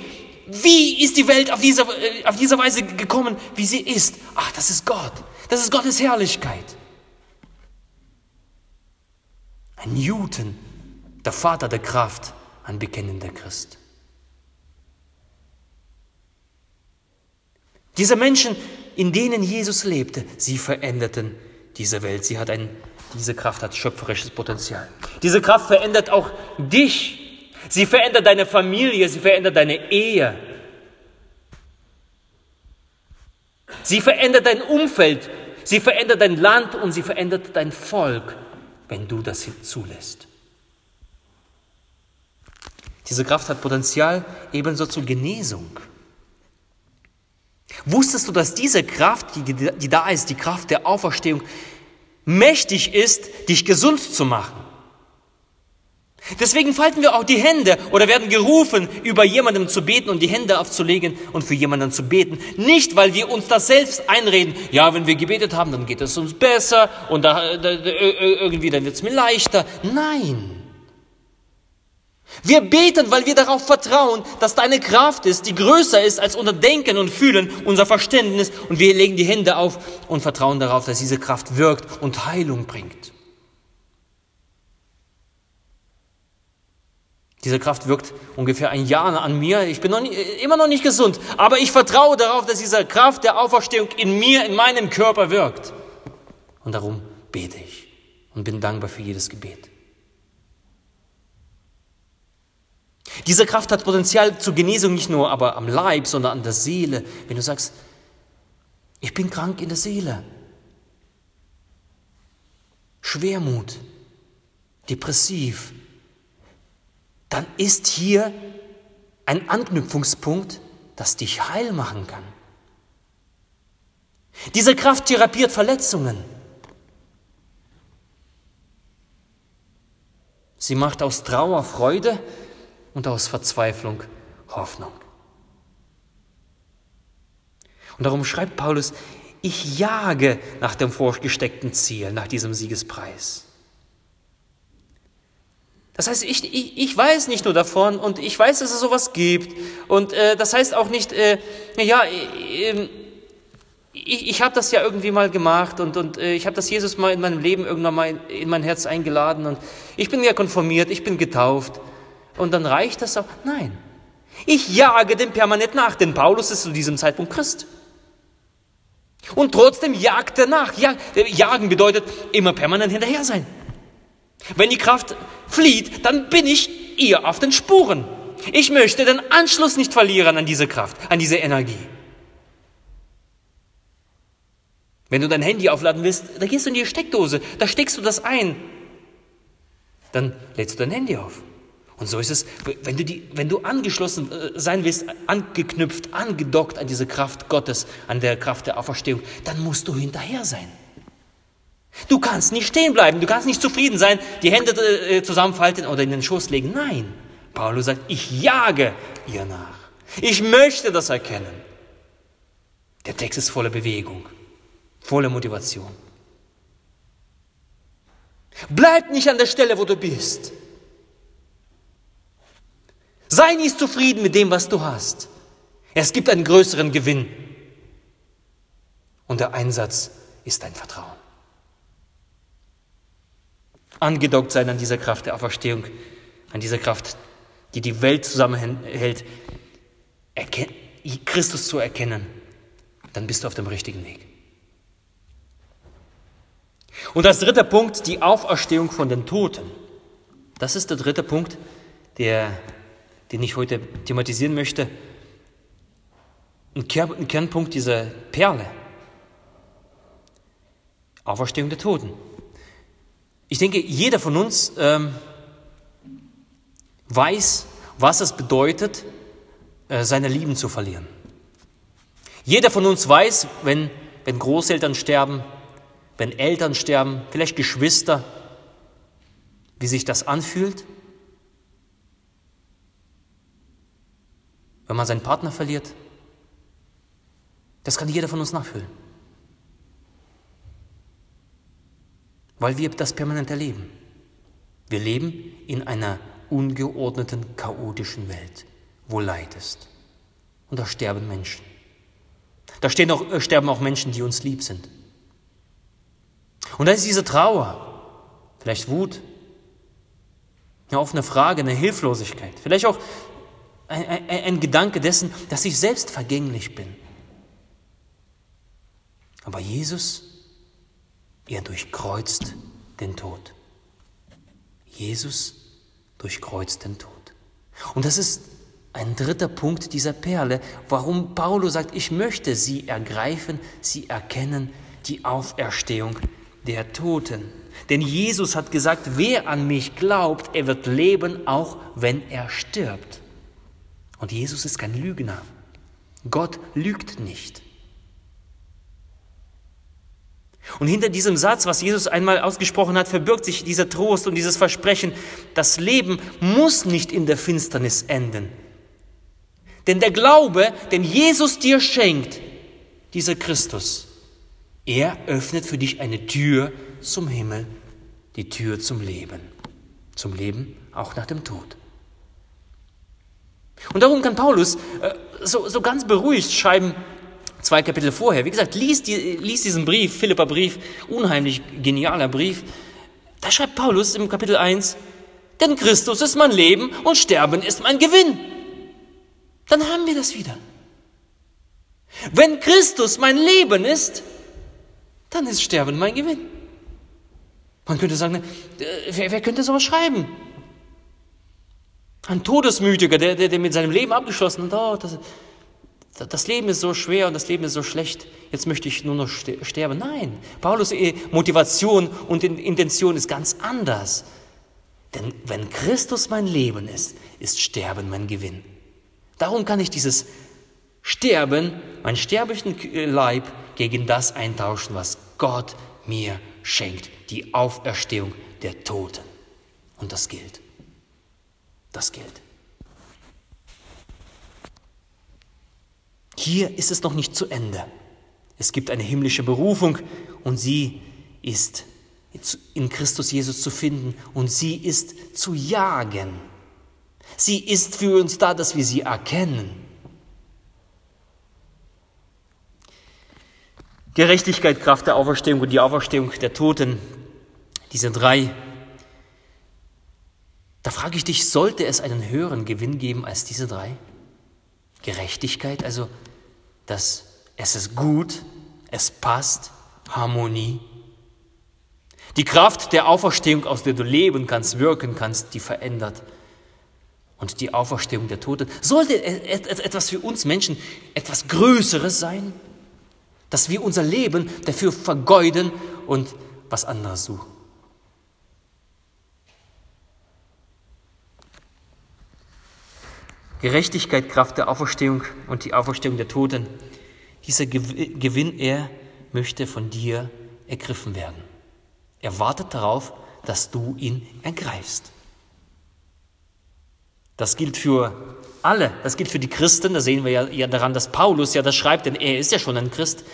[0.46, 4.16] Wie ist die Welt auf diese, äh, auf diese Weise gekommen, wie sie ist?
[4.34, 5.12] Ach, das ist Gott.
[5.48, 6.76] Das ist Gottes Herrlichkeit.
[9.76, 10.56] Ein Newton,
[11.24, 12.32] der Vater der Kraft,
[12.64, 13.78] ein bekennender Christ.
[17.96, 18.56] Diese Menschen,
[18.94, 21.34] in denen Jesus lebte, sie veränderten
[21.76, 22.24] diese Welt.
[22.24, 22.68] Sie hat ein
[23.16, 24.88] diese Kraft hat schöpferisches Potenzial.
[25.22, 27.52] Diese Kraft verändert auch dich.
[27.68, 30.38] Sie verändert deine Familie, sie verändert deine Ehe.
[33.82, 35.28] Sie verändert dein Umfeld.
[35.64, 38.36] Sie verändert dein Land und sie verändert dein Volk,
[38.88, 40.28] wenn du das zulässt.
[43.08, 45.78] Diese Kraft hat Potenzial ebenso zur Genesung.
[47.84, 51.42] Wusstest du, dass diese Kraft, die, die da ist, die Kraft der Auferstehung,
[52.26, 54.66] mächtig ist, dich gesund zu machen?
[56.40, 60.26] Deswegen falten wir auch die Hände oder werden gerufen, über jemandem zu beten und die
[60.26, 62.38] Hände aufzulegen und für jemanden zu beten.
[62.56, 64.54] Nicht, weil wir uns das selbst einreden.
[64.72, 68.84] Ja, wenn wir gebetet haben, dann geht es uns besser und da, da, irgendwie dann
[68.84, 69.64] wird es mir leichter.
[69.84, 70.55] Nein.
[72.42, 76.52] Wir beten, weil wir darauf vertrauen, dass deine Kraft ist, die größer ist als unser
[76.52, 78.50] Denken und Fühlen, unser Verständnis.
[78.68, 82.66] Und wir legen die Hände auf und vertrauen darauf, dass diese Kraft wirkt und Heilung
[82.66, 83.12] bringt.
[87.46, 89.62] Diese Kraft wirkt ungefähr ein Jahr an mir.
[89.68, 93.22] Ich bin noch nie, immer noch nicht gesund, aber ich vertraue darauf, dass diese Kraft
[93.22, 95.72] der Auferstehung in mir, in meinem Körper wirkt.
[96.64, 97.86] Und darum bete ich
[98.34, 99.70] und bin dankbar für jedes Gebet.
[103.26, 107.04] Diese Kraft hat Potenzial zur Genesung nicht nur aber am Leib, sondern an der Seele.
[107.28, 107.72] Wenn du sagst,
[109.00, 110.22] ich bin krank in der Seele,
[113.00, 113.78] Schwermut,
[114.88, 115.72] depressiv,
[117.28, 118.32] dann ist hier
[119.26, 120.60] ein Anknüpfungspunkt,
[120.96, 122.22] das dich heil machen kann.
[124.54, 126.16] Diese Kraft therapiert Verletzungen.
[130.58, 132.18] Sie macht aus Trauer Freude
[132.96, 134.02] und aus Verzweiflung
[134.48, 134.92] Hoffnung.
[137.98, 138.94] Und darum schreibt Paulus,
[139.42, 143.44] ich jage nach dem vorgesteckten Ziel, nach diesem Siegespreis.
[145.92, 149.12] Das heißt, ich, ich, ich weiß nicht nur davon und ich weiß, dass es sowas
[149.12, 149.54] gibt.
[149.88, 151.38] Und äh, das heißt auch nicht, äh,
[151.78, 152.88] ja, äh,
[153.92, 156.96] ich, ich habe das ja irgendwie mal gemacht und, und äh, ich habe das Jesus
[156.96, 159.58] mal in meinem Leben irgendwann mal in, in mein Herz eingeladen und
[159.98, 161.78] ich bin ja konformiert, ich bin getauft.
[162.36, 163.26] Und dann reicht das auch?
[163.44, 163.76] Nein.
[164.44, 167.66] Ich jage dem permanent nach, denn Paulus ist zu diesem Zeitpunkt Christ.
[169.34, 170.76] Und trotzdem jagt er nach.
[170.78, 173.46] Ja, jagen bedeutet immer permanent hinterher sein.
[174.54, 175.16] Wenn die Kraft
[175.48, 178.04] flieht, dann bin ich ihr auf den Spuren.
[178.52, 181.78] Ich möchte den Anschluss nicht verlieren an diese Kraft, an diese Energie.
[185.08, 188.02] Wenn du dein Handy aufladen willst, da gehst du in die Steckdose, da steckst du
[188.02, 188.56] das ein.
[190.12, 191.42] Dann lädst du dein Handy auf.
[191.98, 192.44] Und so ist es,
[192.82, 197.86] wenn du, die, wenn du angeschlossen äh, sein willst, angeknüpft, angedockt an diese Kraft Gottes,
[198.06, 200.68] an der Kraft der Auferstehung, dann musst du hinterher sein.
[202.08, 206.02] Du kannst nicht stehen bleiben, du kannst nicht zufrieden sein, die Hände äh, zusammenfalten oder
[206.02, 206.72] in den Schoß legen.
[206.74, 207.12] Nein,
[207.54, 208.92] Paulus sagt, ich jage
[209.26, 209.78] ihr nach.
[210.20, 211.64] Ich möchte das erkennen.
[213.06, 214.26] Der Text ist voller Bewegung,
[215.00, 215.90] voller Motivation.
[218.68, 220.52] Bleib nicht an der Stelle, wo du bist.
[223.36, 225.28] Sei nicht zufrieden mit dem, was du hast.
[225.94, 227.28] Es gibt einen größeren Gewinn.
[229.26, 230.10] Und der Einsatz
[230.44, 231.16] ist dein Vertrauen
[234.00, 235.84] angedockt sein an dieser Kraft der Auferstehung,
[236.52, 237.16] an dieser Kraft,
[237.74, 239.24] die die Welt zusammenhält,
[241.24, 242.26] Christus zu erkennen,
[243.12, 244.20] dann bist du auf dem richtigen Weg.
[247.14, 249.70] Und als dritter Punkt die Auferstehung von den Toten.
[250.58, 251.58] Das ist der dritte Punkt,
[252.18, 252.58] der,
[253.32, 254.88] den ich heute thematisieren möchte.
[256.74, 258.66] Ein, Kernpunkt dieser Perle.
[261.24, 262.12] Auferstehung der Toten.
[263.48, 265.14] Ich denke, jeder von uns ähm,
[267.08, 267.66] weiß,
[267.98, 269.04] was es bedeutet,
[269.88, 271.06] äh, seine Lieben zu verlieren.
[272.44, 273.90] Jeder von uns weiß, wenn,
[274.24, 275.42] wenn Großeltern sterben,
[276.18, 278.24] wenn Eltern sterben, vielleicht Geschwister,
[279.78, 280.84] wie sich das anfühlt,
[284.86, 285.94] wenn man seinen Partner verliert.
[287.84, 288.86] Das kann jeder von uns nachfühlen.
[292.58, 293.90] weil wir das permanent erleben.
[294.88, 295.32] Wir leben
[295.66, 296.18] in einer
[296.48, 298.66] ungeordneten, chaotischen Welt,
[299.08, 299.88] wo Leid ist.
[300.70, 301.64] Und da sterben Menschen.
[302.80, 304.88] Da auch, äh, sterben auch Menschen, die uns lieb sind.
[306.78, 308.02] Und da ist diese Trauer,
[308.58, 309.20] vielleicht Wut,
[310.90, 312.98] eine offene Frage, eine Hilflosigkeit, vielleicht auch
[313.88, 316.94] ein, ein, ein Gedanke dessen, dass ich selbst vergänglich bin.
[319.44, 320.26] Aber Jesus
[321.48, 322.54] er durchkreuzt
[323.00, 323.54] den Tod.
[324.88, 325.54] Jesus
[326.18, 327.12] durchkreuzt den Tod.
[327.94, 328.42] Und das ist
[328.92, 334.72] ein dritter Punkt dieser Perle, warum Paulus sagt, ich möchte sie ergreifen, sie erkennen,
[335.04, 336.18] die Auferstehung
[336.66, 337.44] der Toten.
[337.90, 343.20] Denn Jesus hat gesagt, wer an mich glaubt, er wird leben, auch wenn er stirbt.
[344.18, 345.40] Und Jesus ist kein Lügner.
[346.30, 347.62] Gott lügt nicht.
[350.80, 354.56] Und hinter diesem Satz, was Jesus einmal ausgesprochen hat, verbirgt sich dieser Trost und dieses
[354.56, 355.12] Versprechen,
[355.54, 358.48] das Leben muss nicht in der Finsternis enden.
[359.86, 362.40] Denn der Glaube, den Jesus dir schenkt,
[363.14, 364.08] dieser Christus,
[364.84, 367.66] er öffnet für dich eine Tür zum Himmel,
[368.34, 369.40] die Tür zum Leben.
[370.16, 371.76] Zum Leben auch nach dem Tod.
[373.92, 376.94] Und darum kann Paulus äh, so, so ganz beruhigt schreiben,
[377.62, 378.44] zwei Kapitel vorher.
[378.44, 382.62] Wie gesagt, lies, die, lies diesen Brief, Philippa Brief, unheimlich genialer Brief.
[383.40, 384.96] Da schreibt Paulus im Kapitel 1,
[385.60, 388.38] denn Christus ist mein Leben und Sterben ist mein Gewinn.
[389.68, 390.56] Dann haben wir das wieder.
[392.32, 394.22] Wenn Christus mein Leben ist,
[395.30, 396.40] dann ist Sterben mein Gewinn.
[397.86, 398.42] Man könnte sagen, äh,
[399.10, 400.26] wer, wer könnte sowas schreiben?
[402.26, 405.18] Ein Todesmütiger, der, der, der mit seinem Leben abgeschlossen hat, oh, das,
[406.28, 409.14] das Leben ist so schwer und das Leben ist so schlecht, jetzt möchte ich nur
[409.14, 409.98] noch sterben.
[409.98, 414.24] Nein, Paulus äh, Motivation und Intention ist ganz anders.
[415.14, 418.64] Denn wenn Christus mein Leben ist, ist Sterben mein Gewinn.
[419.38, 420.26] Darum kann ich dieses
[421.02, 422.76] Sterben, meinen sterblichen
[423.12, 423.44] Leib,
[423.76, 429.22] gegen das eintauschen, was Gott mir schenkt, die Auferstehung der Toten.
[429.98, 430.60] Und das gilt.
[431.96, 432.42] Das gilt.
[436.36, 437.86] Hier ist es noch nicht zu Ende.
[438.58, 439.98] Es gibt eine himmlische Berufung
[440.44, 441.00] und sie
[441.40, 441.86] ist
[442.74, 446.38] in Christus Jesus zu finden und sie ist zu jagen.
[447.38, 449.70] Sie ist für uns da, dass wir sie erkennen.
[454.12, 456.98] Gerechtigkeit, Kraft der Auferstehung und die Auferstehung der Toten,
[457.90, 458.54] diese drei.
[460.86, 463.96] Da frage ich dich, sollte es einen höheren Gewinn geben als diese drei?
[465.02, 466.08] Gerechtigkeit, also
[466.86, 467.24] dass
[467.56, 468.42] es ist gut,
[468.92, 469.72] es passt,
[470.10, 470.78] Harmonie.
[472.36, 476.22] Die Kraft der Auferstehung, aus der du leben kannst, wirken kannst, die verändert.
[477.38, 478.68] Und die Auferstehung der Toten.
[478.80, 480.76] Sollte etwas für uns Menschen
[481.14, 482.52] etwas Größeres sein,
[483.50, 485.72] dass wir unser Leben dafür vergeuden
[486.06, 486.32] und
[486.70, 487.55] was anderes suchen.
[493.60, 496.66] Gerechtigkeit, Kraft der Auferstehung und die Auferstehung der Toten.
[497.46, 498.90] Dieser Gewinn, er
[499.32, 500.30] möchte von dir
[500.66, 501.42] ergriffen werden.
[502.20, 503.12] Er wartet darauf,
[503.44, 505.12] dass du ihn ergreifst.
[507.36, 511.12] Das gilt für alle, das gilt für die Christen, da sehen wir ja, daran, dass
[511.12, 513.24] Paulus ja das schreibt, denn er ist ja schon ein Christ.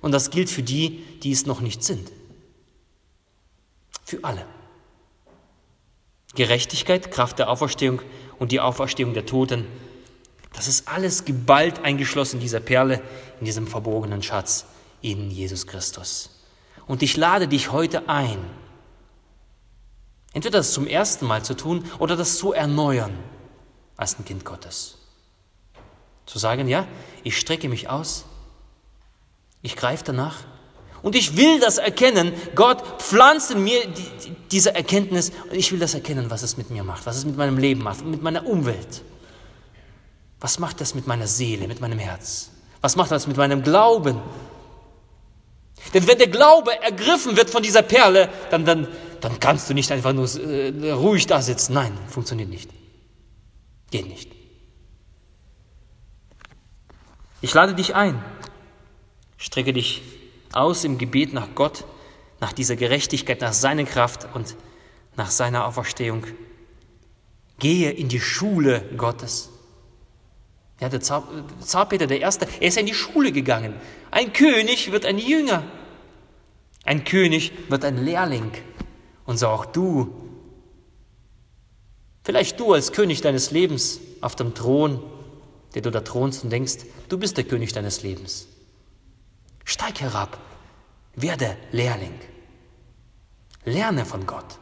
[0.00, 2.12] Und das gilt für die, die es noch nicht sind.
[4.04, 4.46] Für alle.
[6.34, 8.02] Gerechtigkeit, Kraft der Auferstehung
[8.38, 9.66] und die Auferstehung der Toten.
[10.52, 13.02] Das ist alles geballt eingeschlossen in dieser Perle,
[13.40, 14.66] in diesem verborgenen Schatz
[15.02, 16.30] in Jesus Christus.
[16.86, 18.38] Und ich lade dich heute ein,
[20.32, 23.12] entweder das zum ersten Mal zu tun oder das zu erneuern
[23.96, 24.98] als ein Kind Gottes.
[26.26, 26.86] Zu sagen, ja,
[27.22, 28.24] ich strecke mich aus,
[29.62, 30.44] ich greife danach
[31.06, 32.32] und ich will das erkennen.
[32.56, 36.68] Gott pflanzt in mir die, diese Erkenntnis und ich will das erkennen, was es mit
[36.70, 39.02] mir macht, was es mit meinem Leben macht, mit meiner Umwelt.
[40.40, 42.50] Was macht das mit meiner Seele, mit meinem Herz?
[42.80, 44.20] Was macht das mit meinem Glauben?
[45.94, 48.88] Denn wenn der Glaube ergriffen wird von dieser Perle, dann, dann,
[49.20, 51.74] dann kannst du nicht einfach nur äh, ruhig da sitzen.
[51.74, 52.68] Nein, funktioniert nicht.
[53.92, 54.32] Geht nicht.
[57.42, 58.20] Ich lade dich ein.
[59.36, 60.02] Strecke dich
[60.52, 61.84] aus im Gebet nach Gott,
[62.40, 64.56] nach dieser Gerechtigkeit, nach seiner Kraft und
[65.16, 66.24] nach seiner Auferstehung.
[67.58, 69.50] Gehe in die Schule Gottes.
[70.80, 71.26] Ja, der Zar,
[71.60, 73.74] Zar Peter I., er ist in die Schule gegangen.
[74.10, 75.62] Ein König wird ein Jünger.
[76.84, 78.52] Ein König wird ein Lehrling.
[79.24, 80.14] Und so auch du.
[82.24, 85.02] Vielleicht du als König deines Lebens auf dem Thron,
[85.74, 86.78] der du da thronst und denkst,
[87.08, 88.48] du bist der König deines Lebens.
[89.66, 90.38] Steig herab,
[91.16, 92.18] werde Lehrling.
[93.64, 94.58] Lerne von Gott.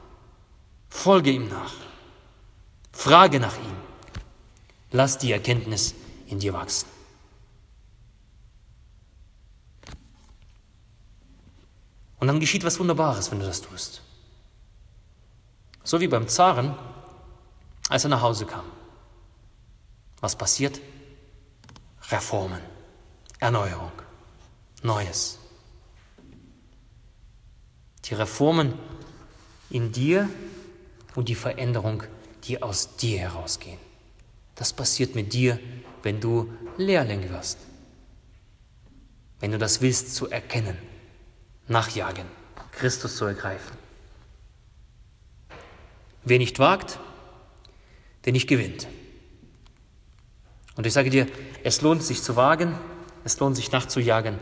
[0.88, 1.74] Folge ihm nach.
[2.90, 3.76] Frage nach ihm.
[4.90, 5.94] Lass die Erkenntnis
[6.26, 6.88] in dir wachsen.
[12.18, 14.00] Und dann geschieht was Wunderbares, wenn du das tust.
[15.82, 16.74] So wie beim Zaren,
[17.90, 18.64] als er nach Hause kam.
[20.22, 20.80] Was passiert?
[22.08, 22.62] Reformen,
[23.38, 23.92] Erneuerung.
[24.84, 25.38] Neues.
[28.04, 28.74] die Reformen
[29.70, 30.28] in dir
[31.14, 32.02] und die Veränderung,
[32.44, 33.78] die aus dir herausgehen.
[34.54, 35.58] Das passiert mit dir,
[36.02, 37.58] wenn du Lehrling wirst.
[39.40, 40.76] Wenn du das willst zu erkennen,
[41.66, 42.26] nachjagen,
[42.72, 43.76] Christus zu ergreifen.
[46.24, 46.98] Wer nicht wagt,
[48.24, 48.86] der nicht gewinnt.
[50.76, 51.26] Und ich sage dir,
[51.62, 52.78] es lohnt sich zu wagen,
[53.24, 54.38] es lohnt sich nachzujagen,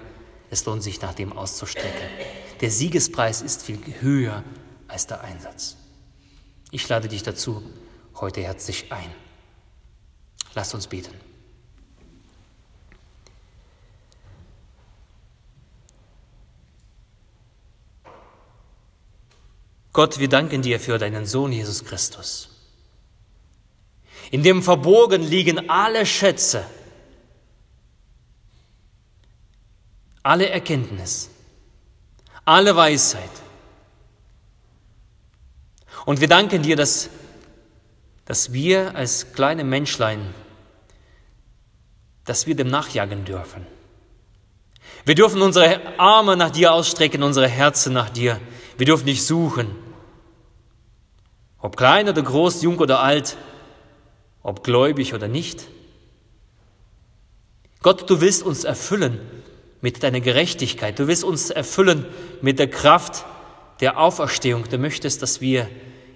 [0.52, 2.08] es lohnt sich nach dem auszustrecken.
[2.60, 4.44] Der Siegespreis ist viel höher
[4.86, 5.78] als der Einsatz.
[6.70, 7.62] Ich lade dich dazu
[8.20, 9.10] heute herzlich ein.
[10.54, 11.14] Lass uns beten.
[19.94, 22.50] Gott, wir danken dir für deinen Sohn Jesus Christus.
[24.30, 26.66] In dem Verborgen liegen alle Schätze,
[30.22, 31.30] alle Erkenntnis,
[32.44, 33.30] alle Weisheit.
[36.04, 37.10] Und wir danken dir, dass,
[38.24, 40.34] dass wir als kleine Menschlein,
[42.24, 43.66] dass wir dem nachjagen dürfen.
[45.04, 48.40] Wir dürfen unsere Arme nach dir ausstrecken, unsere Herzen nach dir.
[48.78, 49.74] Wir dürfen dich suchen.
[51.58, 53.36] Ob klein oder groß, jung oder alt,
[54.42, 55.66] ob gläubig oder nicht.
[57.80, 59.41] Gott, du willst uns erfüllen
[59.82, 60.98] mit deiner Gerechtigkeit.
[60.98, 62.06] Du willst uns erfüllen
[62.40, 63.26] mit der Kraft
[63.80, 64.64] der Auferstehung.
[64.70, 65.68] Du möchtest, dass wir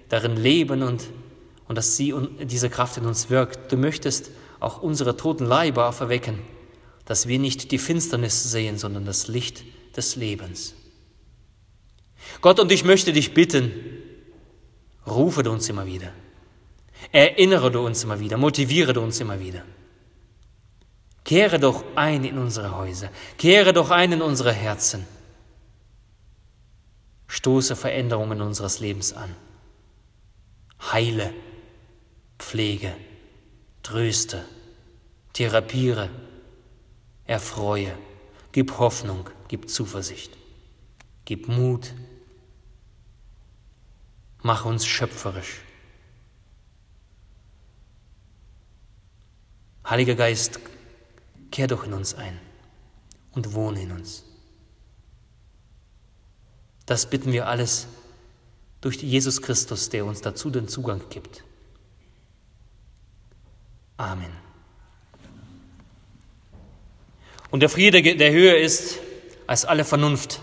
[0.09, 1.03] darin leben und,
[1.67, 3.71] und dass sie, diese Kraft in uns wirkt.
[3.71, 6.39] Du möchtest auch unsere toten Leiber auferwecken,
[7.05, 9.63] dass wir nicht die Finsternis sehen, sondern das Licht
[9.95, 10.73] des Lebens.
[12.41, 13.71] Gott, und ich möchte dich bitten,
[15.05, 16.11] rufe du uns immer wieder.
[17.11, 19.63] Erinnere du uns immer wieder, motiviere du uns immer wieder.
[21.27, 25.05] Kehre doch ein in unsere Häuser, kehre doch ein in unsere Herzen.
[27.27, 29.35] Stoße Veränderungen unseres Lebens an.
[30.79, 31.33] Heile,
[32.39, 32.95] pflege,
[33.83, 34.45] tröste,
[35.33, 36.09] therapiere,
[37.25, 37.97] erfreue,
[38.53, 40.31] gib Hoffnung, gib Zuversicht,
[41.25, 41.93] gib Mut,
[44.43, 45.59] mach uns schöpferisch.
[49.83, 50.61] Heiliger Geist,
[51.51, 52.39] kehr doch in uns ein
[53.31, 54.23] und wohne in uns.
[56.85, 57.87] Das bitten wir alles
[58.81, 61.43] durch Jesus Christus, der uns dazu den Zugang gibt.
[63.97, 64.31] Amen.
[67.49, 68.99] Und der Friede, der höher ist
[69.47, 70.39] als alle Vernunft,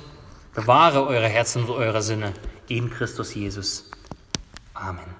[0.54, 2.34] bewahre eure Herzen und eure Sinne
[2.68, 3.90] in Christus Jesus.
[4.72, 5.14] Amen.